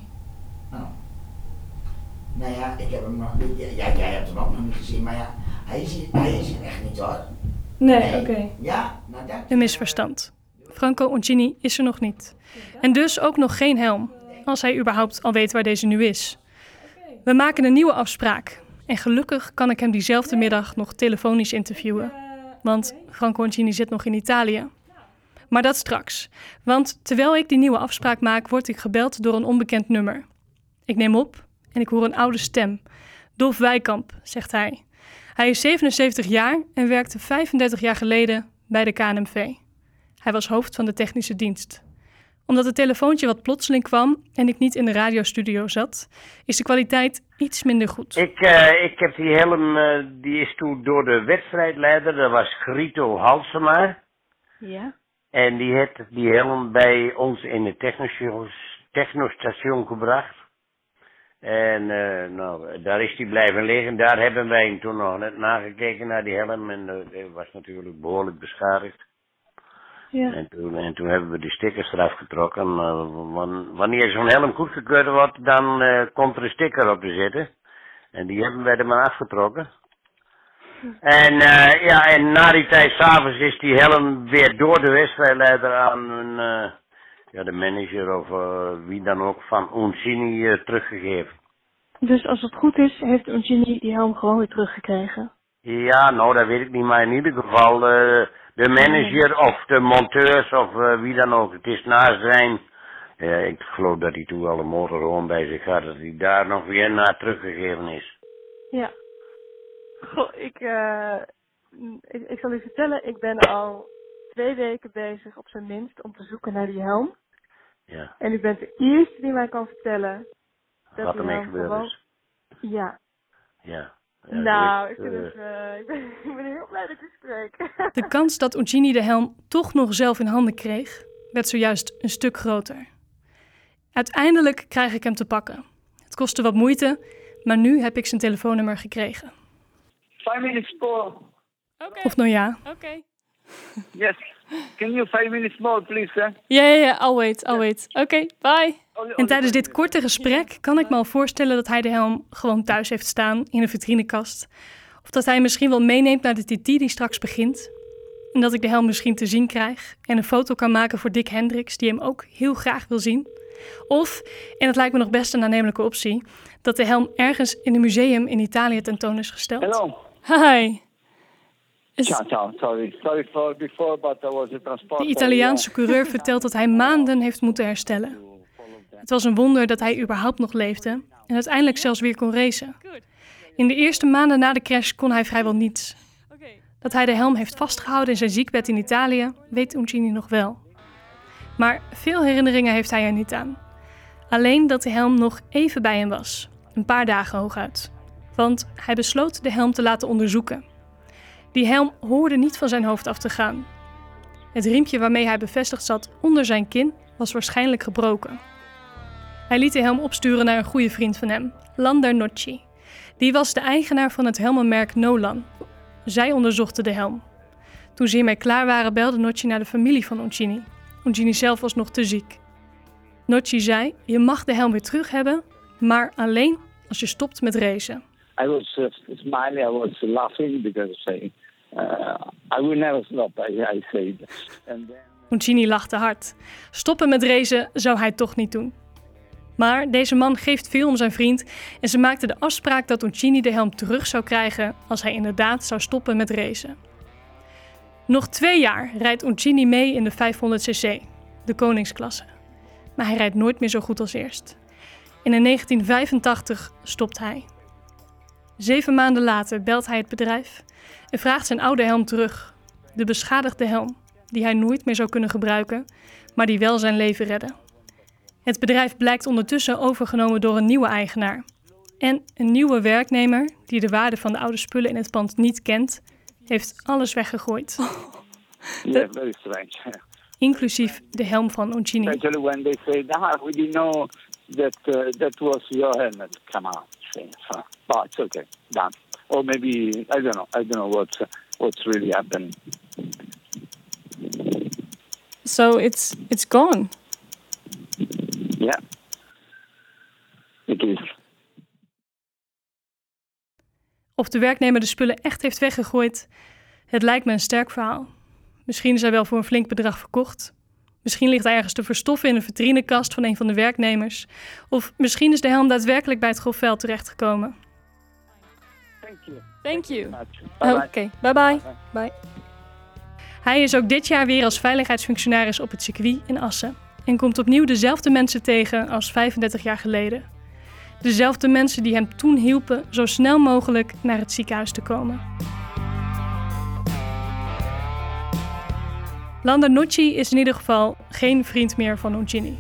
Nou 2.33 2.53
ja, 2.53 2.77
ik 2.79 2.91
heb 2.91 3.03
hem 3.03 3.17
nog 3.17 3.39
niet, 3.39 3.59
ja, 3.59 3.97
jij 3.97 4.13
hebt 4.13 4.29
hem 4.29 4.39
ook 4.39 4.51
nog 4.51 4.65
niet 4.65 4.75
gezien, 4.75 5.03
maar 5.03 5.15
ja, 5.15 5.35
hij 5.65 5.83
is 5.83 5.93
hier, 5.93 6.07
hij 6.13 6.39
is 6.39 6.47
hier 6.47 6.63
echt 6.63 6.83
niet 6.83 6.99
hoor. 6.99 7.25
Nee, 7.77 8.21
oké. 8.21 8.49
Ja, 8.61 9.01
nou 9.07 9.27
dat. 9.27 9.37
Een 9.49 9.59
misverstand. 9.59 10.33
Franco 10.81 11.07
Oncini 11.07 11.57
is 11.61 11.79
er 11.79 11.85
nog 11.85 12.01
niet. 12.01 12.35
En 12.81 12.93
dus 12.93 13.21
ook 13.21 13.37
nog 13.37 13.57
geen 13.57 13.79
helm, 13.79 14.13
als 14.45 14.63
hij 14.63 14.79
überhaupt 14.79 15.23
al 15.23 15.33
weet 15.33 15.53
waar 15.53 15.63
deze 15.63 15.87
nu 15.87 16.05
is. 16.05 16.39
We 17.25 17.33
maken 17.33 17.65
een 17.65 17.73
nieuwe 17.73 17.93
afspraak. 17.93 18.63
En 18.87 18.97
gelukkig 18.97 19.55
kan 19.55 19.71
ik 19.71 19.81
hem 19.81 19.91
diezelfde 19.91 20.37
middag 20.37 20.77
nog 20.77 20.93
telefonisch 20.93 21.53
interviewen. 21.53 22.13
Want 22.63 22.95
Franco 23.11 23.43
Oncini 23.43 23.73
zit 23.73 23.91
nog 23.91 24.05
in 24.05 24.13
Italië. 24.13 24.67
Maar 25.49 25.63
dat 25.63 25.77
straks. 25.77 26.29
Want 26.65 26.99
terwijl 27.03 27.37
ik 27.37 27.49
die 27.49 27.59
nieuwe 27.59 27.79
afspraak 27.79 28.21
maak, 28.21 28.49
word 28.49 28.69
ik 28.69 28.77
gebeld 28.77 29.23
door 29.23 29.35
een 29.35 29.45
onbekend 29.45 29.89
nummer. 29.89 30.25
Ik 30.85 30.97
neem 30.97 31.15
op 31.17 31.45
en 31.73 31.81
ik 31.81 31.89
hoor 31.89 32.05
een 32.05 32.17
oude 32.17 32.39
stem. 32.39 32.81
Dolf 33.37 33.59
Wijkamp, 33.59 34.13
zegt 34.23 34.53
hij. 34.53 34.85
Hij 35.35 35.51
is 35.51 35.61
77 35.61 36.27
jaar 36.27 36.63
en 36.75 36.89
werkte 36.89 37.19
35 37.19 37.81
jaar 37.81 37.97
geleden 37.97 38.49
bij 38.67 38.85
de 38.85 38.93
KNMV. 38.93 39.60
Hij 40.23 40.33
was 40.33 40.49
hoofd 40.49 40.77
van 40.77 40.85
de 40.85 40.93
technische 40.93 41.35
dienst. 41.35 41.89
Omdat 42.47 42.65
het 42.65 42.75
telefoontje 42.75 43.27
wat 43.27 43.43
plotseling 43.43 43.83
kwam 43.83 44.17
en 44.35 44.49
ik 44.49 44.59
niet 44.59 44.75
in 44.75 44.85
de 44.85 44.93
radiostudio 44.93 45.69
zat, 45.69 46.09
is 46.47 46.57
de 46.57 46.63
kwaliteit 46.63 47.21
iets 47.39 47.65
minder 47.65 47.89
goed. 47.89 48.17
Ik, 48.17 48.41
eh, 48.41 48.85
ik 48.85 48.99
heb 48.99 49.17
die 49.17 49.35
helm, 49.35 49.77
eh, 49.77 50.05
die 50.11 50.41
is 50.41 50.55
toen 50.55 50.83
door 50.83 51.05
de 51.05 51.25
wedstrijdleider, 51.25 52.15
dat 52.15 52.31
was 52.31 52.55
Grito 52.55 53.17
Halsema. 53.17 54.03
Ja? 54.59 54.95
En 55.31 55.57
die 55.57 55.75
heeft 55.75 56.01
die 56.11 56.33
helm 56.33 56.73
bij 56.73 57.15
ons 57.15 57.43
in 57.43 57.65
het 57.65 57.79
technostation, 57.79 58.51
technostation 58.91 59.87
gebracht. 59.87 60.35
En 61.41 61.91
eh, 61.91 62.31
nou, 62.31 62.83
daar 62.83 63.03
is 63.03 63.17
hij 63.17 63.27
blijven 63.27 63.65
liggen. 63.65 63.97
Daar 63.97 64.19
hebben 64.19 64.49
wij 64.49 64.67
hem 64.67 64.81
toen 64.81 64.97
nog 64.97 65.19
net 65.19 65.37
nagekeken 65.37 66.07
naar 66.07 66.25
die 66.25 66.37
helm. 66.37 66.71
En 66.71 66.89
uh, 66.89 67.11
die 67.11 67.31
was 67.31 67.53
natuurlijk 67.53 68.01
behoorlijk 68.01 68.39
beschadigd. 68.39 69.09
Ja. 70.11 70.33
En, 70.33 70.49
toen, 70.49 70.77
en 70.77 70.95
toen 70.95 71.09
hebben 71.09 71.31
we 71.31 71.39
die 71.39 71.51
stickers 71.51 71.93
eraf 71.93 72.13
getrokken. 72.13 72.67
Uh, 72.67 73.33
wan- 73.35 73.75
wanneer 73.77 74.11
zo'n 74.11 74.29
helm 74.29 74.53
goedgekeurd 74.53 75.07
wordt, 75.07 75.45
dan 75.45 75.83
eh, 75.83 76.07
komt 76.13 76.37
er 76.37 76.43
een 76.43 76.51
sticker 76.51 76.91
op 76.91 77.01
te 77.01 77.15
zitten. 77.15 77.49
En 78.11 78.27
die 78.27 78.43
hebben 78.43 78.65
wij 78.65 78.77
er 78.77 78.87
maar 78.87 79.05
afgetrokken. 79.05 79.69
En 81.01 81.41
eh, 81.41 81.85
ja, 81.87 82.07
en 82.07 82.33
na 82.33 82.53
die 82.53 82.67
tijd 82.67 82.91
s'avonds 82.91 83.39
is 83.39 83.59
die 83.59 83.75
helm 83.75 84.29
weer 84.29 84.57
door 84.57 84.81
de 84.81 84.93
wedstrijdleider 84.93 85.75
aan 85.75 86.11
een, 86.11 86.39
eh, 86.39 86.71
ja, 87.31 87.43
de 87.43 87.53
manager 87.53 88.15
of 88.15 88.29
wie 88.87 89.03
dan 89.03 89.23
ook 89.23 89.43
van 89.43 89.71
Uncini 89.77 90.63
teruggegeven. 90.65 91.39
Dus 91.99 92.27
als 92.27 92.41
het 92.41 92.55
goed 92.55 92.79
is, 92.79 92.99
heeft 93.01 93.29
Eugenie 93.29 93.81
die 93.81 93.93
helm 93.93 94.15
gewoon 94.15 94.39
weer 94.39 94.49
teruggekregen. 94.49 95.33
Ja, 95.61 96.11
nou 96.11 96.35
dat 96.35 96.47
weet 96.47 96.61
ik 96.61 96.71
niet, 96.71 96.85
maar 96.85 97.03
in 97.03 97.13
ieder 97.13 97.33
geval 97.33 97.81
de 98.61 98.69
manager 98.69 99.39
of 99.39 99.65
de 99.67 99.81
monteurs 99.81 100.53
of 100.53 100.75
eh, 100.75 101.01
wie 101.01 101.15
dan 101.15 101.33
ook. 101.35 101.53
Het 101.53 101.67
is 101.67 101.85
na 101.85 102.21
zijn, 102.21 102.61
ja, 103.17 103.37
ik 103.37 103.63
geloof 103.63 103.99
dat 103.99 104.15
hij 104.15 104.25
toen 104.25 104.47
al 104.47 104.59
een 104.59 104.67
motorhome 104.67 105.27
bij 105.27 105.47
zich 105.47 105.65
had, 105.65 105.83
dat 105.83 105.97
hij 105.97 106.15
daar 106.17 106.47
nog 106.47 106.65
weer 106.67 106.91
naar 106.91 107.19
teruggegeven 107.19 107.89
is. 107.89 108.19
Ja. 108.71 108.93
Goh, 110.01 110.31
ik, 110.35 110.61
eh, 110.61 111.21
ik, 112.01 112.29
ik 112.29 112.39
zal 112.39 112.53
u 112.53 112.61
vertellen, 112.61 113.07
ik 113.07 113.19
ben 113.19 113.39
al 113.39 113.87
twee 114.31 114.55
weken 114.55 114.91
bezig 114.93 115.37
op 115.37 115.49
zijn 115.49 115.67
minst 115.67 116.03
om 116.03 116.13
te 116.13 116.23
zoeken 116.23 116.53
naar 116.53 116.67
die 116.67 116.83
helm. 116.83 117.17
Ja. 117.85 118.15
En 118.19 118.33
u 118.33 118.41
bent 118.41 118.59
de 118.59 118.75
eerste 118.77 119.21
die 119.21 119.33
mij 119.33 119.49
kan 119.49 119.67
vertellen 119.67 120.27
dat 120.97 121.05
Wat 121.05 121.17
ermee 121.17 121.45
gebeurd 121.45 121.67
gewoon... 121.67 121.85
is. 121.85 122.05
Ja. 122.61 122.99
Ja. 123.63 123.95
Ja, 124.29 124.37
nou, 124.37 124.91
ik, 124.91 124.97
vind 124.97 125.15
eh, 125.15 125.23
het, 125.23 125.35
eh, 125.35 125.79
ik, 125.81 125.87
ben, 125.87 126.05
ik 126.31 126.37
ben 126.37 126.45
heel 126.45 126.67
blij 126.69 126.87
dat 126.87 126.97
ik 127.01 127.11
spreek. 127.17 127.57
De 128.03 128.09
kans 128.09 128.39
dat 128.39 128.57
Uncini 128.57 128.93
de 128.93 129.03
helm 129.03 129.37
toch 129.49 129.75
nog 129.75 129.95
zelf 129.95 130.19
in 130.19 130.27
handen 130.27 130.55
kreeg, 130.55 131.05
werd 131.33 131.49
zojuist 131.49 131.95
een 131.99 132.09
stuk 132.09 132.37
groter. 132.37 132.89
Uiteindelijk 133.93 134.65
krijg 134.69 134.93
ik 134.93 135.05
hem 135.05 135.15
te 135.15 135.25
pakken. 135.25 135.65
Het 136.05 136.15
kostte 136.15 136.43
wat 136.43 136.55
moeite, 136.55 136.99
maar 137.43 137.59
nu 137.59 137.81
heb 137.81 137.97
ik 137.97 138.07
zijn 138.07 138.21
telefoonnummer 138.21 138.77
gekregen. 138.77 139.33
Five 140.17 140.41
minutes 140.41 140.77
more. 140.79 141.13
Of 142.03 142.17
nou 142.17 142.29
ja. 142.29 142.59
Okay. 142.67 143.05
Yes. 143.91 144.17
Can 144.77 144.93
you 144.93 145.07
five 145.07 145.31
minutes 145.31 145.59
more, 145.59 145.83
please, 145.83 146.13
sir? 146.13 146.33
Ja, 146.47 146.63
ja, 146.63 146.75
ja, 146.87 147.01
I'll 147.01 147.15
wait, 147.15 147.49
I'll 147.49 147.59
wait. 147.59 147.87
Oké, 147.93 148.27
bye. 148.41 148.75
En 149.17 149.27
tijdens 149.27 149.53
dit 149.53 149.71
korte 149.71 150.01
gesprek 150.01 150.59
kan 150.61 150.79
ik 150.79 150.89
me 150.89 150.97
al 150.97 151.05
voorstellen 151.05 151.57
dat 151.57 151.67
hij 151.67 151.81
de 151.81 151.89
helm 151.89 152.27
gewoon 152.31 152.65
thuis 152.65 152.89
heeft 152.89 153.07
staan 153.07 153.45
in 153.51 153.63
een 153.63 153.69
vitrinekast. 153.69 154.49
Of 155.03 155.11
dat 155.11 155.25
hij 155.25 155.41
misschien 155.41 155.71
wel 155.71 155.81
meeneemt 155.81 156.23
naar 156.23 156.35
de 156.35 156.45
TT 156.45 156.65
die 156.65 156.89
straks 156.89 157.19
begint. 157.19 157.71
En 158.33 158.41
dat 158.41 158.53
ik 158.53 158.61
de 158.61 158.69
helm 158.69 158.87
misschien 158.87 159.15
te 159.15 159.27
zien 159.27 159.47
krijg 159.47 159.97
en 160.03 160.17
een 160.17 160.25
foto 160.25 160.55
kan 160.55 160.71
maken 160.71 160.99
voor 160.99 161.13
Dick 161.13 161.29
Hendricks, 161.29 161.77
die 161.77 161.89
hem 161.89 162.01
ook 162.01 162.25
heel 162.33 162.55
graag 162.55 162.87
wil 162.89 162.99
zien. 162.99 163.29
Of, 163.89 164.23
en 164.59 164.67
het 164.67 164.77
lijkt 164.77 164.93
me 164.93 164.99
nog 164.99 165.11
best 165.11 165.35
een 165.35 165.43
aannemelijke 165.43 165.83
optie, 165.83 166.23
dat 166.63 166.77
de 166.77 166.85
helm 166.85 167.11
ergens 167.15 167.55
in 167.63 167.75
een 167.75 167.81
museum 167.81 168.27
in 168.27 168.39
Italië 168.39 168.81
tentoon 168.81 169.19
is 169.19 169.31
gesteld. 169.31 169.63
Hello. 169.63 169.97
Hi. 170.27 170.79
Ciao, 172.05 172.27
ciao. 172.27 172.53
Sorry. 172.57 172.97
Sorry 173.03 173.29
for 173.33 173.57
before, 173.57 173.99
but 173.99 174.21
there 174.21 174.35
was 174.35 174.53
a 174.53 174.59
transport. 174.65 175.01
De 175.01 175.07
Italiaanse 175.07 175.71
coureur 175.71 176.07
vertelt 176.07 176.43
dat 176.43 176.53
hij 176.53 176.69
maanden 176.69 177.21
heeft 177.21 177.41
moeten 177.41 177.65
herstellen. 177.65 178.17
Het 178.91 179.11
was 179.11 179.25
een 179.25 179.35
wonder 179.35 179.67
dat 179.67 179.81
hij 179.81 180.01
überhaupt 180.01 180.39
nog 180.39 180.53
leefde 180.53 180.91
en 181.27 181.35
uiteindelijk 181.35 181.79
zelfs 181.79 182.01
weer 182.01 182.17
kon 182.17 182.35
racen. 182.35 182.77
In 183.57 183.69
de 183.69 183.75
eerste 183.75 184.07
maanden 184.07 184.39
na 184.39 184.53
de 184.53 184.63
crash 184.63 184.93
kon 184.93 185.11
hij 185.11 185.25
vrijwel 185.25 185.53
niets. 185.53 185.97
Dat 186.81 186.93
hij 186.93 187.05
de 187.05 187.15
helm 187.15 187.35
heeft 187.35 187.57
vastgehouden 187.57 188.11
in 188.11 188.17
zijn 188.17 188.31
ziekbed 188.31 188.69
in 188.69 188.77
Italië, 188.77 189.33
weet 189.51 189.75
Uncini 189.75 190.11
nog 190.11 190.29
wel. 190.29 190.59
Maar 191.59 191.83
veel 191.93 192.25
herinneringen 192.25 192.73
heeft 192.73 192.91
hij 192.91 193.05
er 193.05 193.13
niet 193.13 193.33
aan. 193.33 193.59
Alleen 194.29 194.67
dat 194.67 194.83
de 194.83 194.91
helm 194.91 195.19
nog 195.19 195.41
even 195.49 195.83
bij 195.83 195.99
hem 195.99 196.09
was, 196.09 196.49
een 196.75 196.85
paar 196.85 197.07
dagen 197.07 197.39
hooguit. 197.39 197.91
Want 198.37 198.69
hij 198.75 198.95
besloot 198.95 199.43
de 199.43 199.51
helm 199.51 199.73
te 199.73 199.83
laten 199.83 200.09
onderzoeken. 200.09 200.65
Die 201.53 201.67
helm 201.67 201.93
hoorde 202.01 202.37
niet 202.37 202.59
van 202.59 202.69
zijn 202.69 202.85
hoofd 202.85 203.07
af 203.07 203.19
te 203.19 203.29
gaan. 203.29 203.67
Het 204.53 204.65
riempje 204.65 204.99
waarmee 204.99 205.27
hij 205.27 205.39
bevestigd 205.39 205.85
zat 205.85 206.11
onder 206.21 206.45
zijn 206.45 206.69
kin 206.69 206.93
was 207.17 207.33
waarschijnlijk 207.33 207.83
gebroken. 207.83 208.39
Hij 209.49 209.59
liet 209.59 209.73
de 209.73 209.83
helm 209.83 210.01
opsturen 210.01 210.45
naar 210.45 210.59
een 210.59 210.65
goede 210.65 210.91
vriend 210.91 211.17
van 211.17 211.29
hem, 211.29 211.53
Lander 211.77 212.15
Nocci. 212.15 212.61
Die 213.17 213.33
was 213.33 213.53
de 213.53 213.61
eigenaar 213.61 214.13
van 214.13 214.25
het 214.25 214.39
helmenmerk 214.39 214.95
Nolan. 214.95 215.45
Zij 216.05 216.33
onderzochten 216.33 216.85
de 216.85 216.93
helm. 216.93 217.23
Toen 217.95 218.09
ze 218.09 218.17
hiermee 218.17 218.37
klaar 218.37 218.67
waren, 218.67 218.95
belde 218.95 219.19
Nocci 219.19 219.47
naar 219.47 219.59
de 219.59 219.65
familie 219.65 220.07
van 220.07 220.21
Uncini. 220.21 220.63
Uncini 221.05 221.35
zelf 221.35 221.61
was 221.61 221.75
nog 221.75 221.91
te 221.91 222.05
ziek. 222.05 222.39
Nocci 223.27 223.61
zei: 223.61 223.95
Je 224.05 224.19
mag 224.19 224.45
de 224.45 224.55
helm 224.55 224.71
weer 224.71 224.81
terug 224.81 225.11
hebben, 225.11 225.43
maar 225.79 226.13
alleen 226.17 226.59
als 226.89 227.01
je 227.01 227.07
stopt 227.07 227.41
met 227.41 227.55
racen. 227.55 228.03
I 228.45 228.47
was 228.47 228.77
uh, 228.79 228.87
smiling. 229.17 229.67
I 229.67 229.71
was 229.71 229.97
laughing 230.01 230.63
because 230.63 230.99
I, 231.11 231.33
uh, 231.77 232.59
I 232.59 232.61
will 232.61 232.79
never 232.79 233.05
stop. 233.05 233.39
I, 233.39 233.77
I 233.77 233.83
said. 233.93 234.25
Uncini 235.31 235.67
lachte 235.67 235.97
hard. 235.97 236.35
Stoppen 236.71 237.09
met 237.09 237.23
racen 237.23 237.71
zou 237.73 237.99
hij 237.99 238.13
toch 238.13 238.37
niet 238.37 238.53
doen. 238.53 238.73
Maar 239.57 239.91
deze 239.91 240.15
man 240.15 240.37
geeft 240.37 240.69
veel 240.69 240.89
om 240.89 240.97
zijn 240.97 241.13
vriend 241.13 241.45
en 241.81 241.89
ze 241.89 241.99
maakten 241.99 242.29
de 242.29 242.37
afspraak 242.39 242.89
dat 242.89 243.03
Uncini 243.03 243.41
de 243.41 243.53
helm 243.53 243.75
terug 243.75 244.07
zou 244.07 244.25
krijgen 244.25 244.75
als 244.89 245.03
hij 245.03 245.15
inderdaad 245.15 245.65
zou 245.65 245.81
stoppen 245.81 246.17
met 246.17 246.31
racen. 246.31 246.77
Nog 248.07 248.29
twee 248.29 248.61
jaar 248.61 248.91
rijdt 248.99 249.25
Uncini 249.25 249.67
mee 249.67 249.95
in 249.95 250.05
de 250.05 250.13
500cc, 250.13 251.05
de 251.45 251.55
koningsklasse. 251.55 252.25
Maar 252.97 253.07
hij 253.07 253.17
rijdt 253.17 253.35
nooit 253.35 253.61
meer 253.61 253.69
zo 253.69 253.81
goed 253.81 254.01
als 254.01 254.13
eerst. 254.13 254.59
En 255.25 255.35
in 255.35 255.45
1985 255.45 256.73
stopt 256.83 257.19
hij. 257.19 257.45
Zeven 258.61 258.95
maanden 258.95 259.23
later 259.23 259.63
belt 259.63 259.87
hij 259.87 259.97
het 259.97 260.09
bedrijf 260.09 260.65
en 261.09 261.19
vraagt 261.19 261.47
zijn 261.47 261.61
oude 261.61 261.85
helm 261.85 262.05
terug. 262.05 262.55
De 262.95 263.05
beschadigde 263.05 263.67
helm, 263.67 263.97
die 264.27 264.43
hij 264.43 264.55
nooit 264.55 264.85
meer 264.85 264.95
zou 264.95 265.09
kunnen 265.09 265.31
gebruiken, 265.31 265.85
maar 266.35 266.47
die 266.47 266.59
wel 266.59 266.79
zijn 266.79 266.97
leven 266.97 267.27
redde. 267.27 267.49
Het 268.43 268.61
bedrijf 268.61 268.97
blijkt 268.97 269.27
ondertussen 269.27 269.79
overgenomen 269.79 270.41
door 270.41 270.57
een 270.57 270.65
nieuwe 270.65 270.87
eigenaar. 270.87 271.45
En 271.99 272.23
een 272.35 272.53
nieuwe 272.53 272.81
werknemer, 272.81 273.51
die 273.67 273.81
de 273.81 273.89
waarde 273.89 274.17
van 274.17 274.33
de 274.33 274.39
oude 274.39 274.57
spullen 274.57 274.91
in 274.91 274.97
het 274.97 275.11
pand 275.11 275.37
niet 275.37 275.63
kent, 275.63 276.03
heeft 276.47 276.81
alles 276.83 277.15
weggegooid. 277.15 277.77
yeah, 278.85 279.09
very 279.11 279.35
strange. 279.39 280.01
Inclusief 280.39 281.01
de 281.11 281.25
helm 281.25 281.51
van 281.51 281.77
Uncini. 281.77 282.07
Especially 282.07 282.41
when 282.41 282.63
they 282.63 282.77
say, 282.87 283.05
"Ah, 283.09 283.43
we 283.45 283.51
didn't 283.51 283.73
know 283.73 284.09
that 284.57 284.77
uh, 284.85 285.09
that 285.09 285.39
was 285.39 285.65
your 285.69 285.99
helmet." 285.99 286.39
Come 286.45 286.69
on, 286.69 286.83
say, 287.13 287.31
so, 287.51 287.63
but 287.87 288.05
it's 288.05 288.19
okay, 288.19 288.47
done. 288.71 288.93
Or 289.29 289.45
maybe 289.45 290.07
I 290.11 290.21
don't 290.21 290.35
know. 290.35 290.47
I 290.55 290.65
don't 290.65 290.75
know 290.75 290.89
what's 290.89 291.19
what's 291.59 291.87
really 291.87 292.11
happened. 292.11 292.57
So 295.45 295.79
it's 295.79 296.15
it's 296.29 296.49
gone. 296.49 296.89
Yeah, 298.59 298.81
it 300.67 300.83
is. 300.83 301.15
Of 304.15 304.29
de 304.29 304.39
werknemer 304.39 304.81
de 304.81 304.87
spullen 304.87 305.17
echt 305.17 305.43
heeft 305.43 305.59
weggegooid, 305.59 306.29
het 306.87 307.03
lijkt 307.03 307.25
me 307.25 307.33
een 307.33 307.41
sterk 307.41 307.71
verhaal. 307.71 308.09
Misschien 308.65 308.95
is 308.95 309.03
hij 309.03 309.11
wel 309.11 309.25
voor 309.25 309.39
een 309.39 309.45
flink 309.45 309.69
bedrag 309.69 309.99
verkocht. 309.99 310.53
Misschien 311.03 311.29
ligt 311.29 311.45
ergens 311.45 311.73
te 311.73 311.83
verstoffen 311.83 312.29
in 312.29 312.35
een 312.35 312.43
vitrinekast 312.43 313.15
van 313.15 313.25
een 313.25 313.37
van 313.37 313.47
de 313.47 313.55
werknemers. 313.55 314.27
Of 314.69 314.93
misschien 314.97 315.33
is 315.33 315.41
de 315.41 315.49
helm 315.49 315.69
daadwerkelijk 315.69 316.21
bij 316.21 316.29
het 316.29 316.39
grofveld 316.39 316.81
terechtgekomen. 316.81 317.55
Thank 319.01 319.19
you. 319.25 319.39
Thank 319.63 319.85
you. 319.85 320.09
Bye 320.59 320.75
Oké, 320.75 321.11
bye. 321.21 321.33
bye 321.33 321.33
bye. 321.33 321.61
bye. 321.93 322.13
Hij 323.43 323.63
is 323.63 323.75
ook 323.75 323.89
dit 323.89 324.07
jaar 324.07 324.27
weer 324.27 324.45
als 324.45 324.61
veiligheidsfunctionaris 324.61 325.61
op 325.61 325.71
het 325.71 325.83
circuit 325.83 326.21
in 326.27 326.41
Assen. 326.41 326.77
En 327.05 327.17
komt 327.17 327.39
opnieuw 327.39 327.65
dezelfde 327.65 328.11
mensen 328.11 328.43
tegen 328.43 328.89
als 328.89 329.13
35 329.13 329.63
jaar 329.63 329.79
geleden. 329.79 330.23
Dezelfde 331.01 331.49
mensen 331.49 331.83
die 331.83 331.95
hem 331.95 332.17
toen 332.17 332.37
hielpen 332.37 332.85
zo 332.91 333.07
snel 333.07 333.39
mogelijk 333.39 333.93
naar 334.01 334.19
het 334.19 334.33
ziekenhuis 334.33 334.73
te 334.73 334.81
komen. 334.81 335.21
Landa 339.43 339.69
Nocci 339.69 340.17
is 340.17 340.33
in 340.33 340.39
ieder 340.39 340.55
geval 340.55 340.97
geen 341.09 341.45
vriend 341.45 341.77
meer 341.77 341.99
van 341.99 342.15
Uncini. 342.15 342.59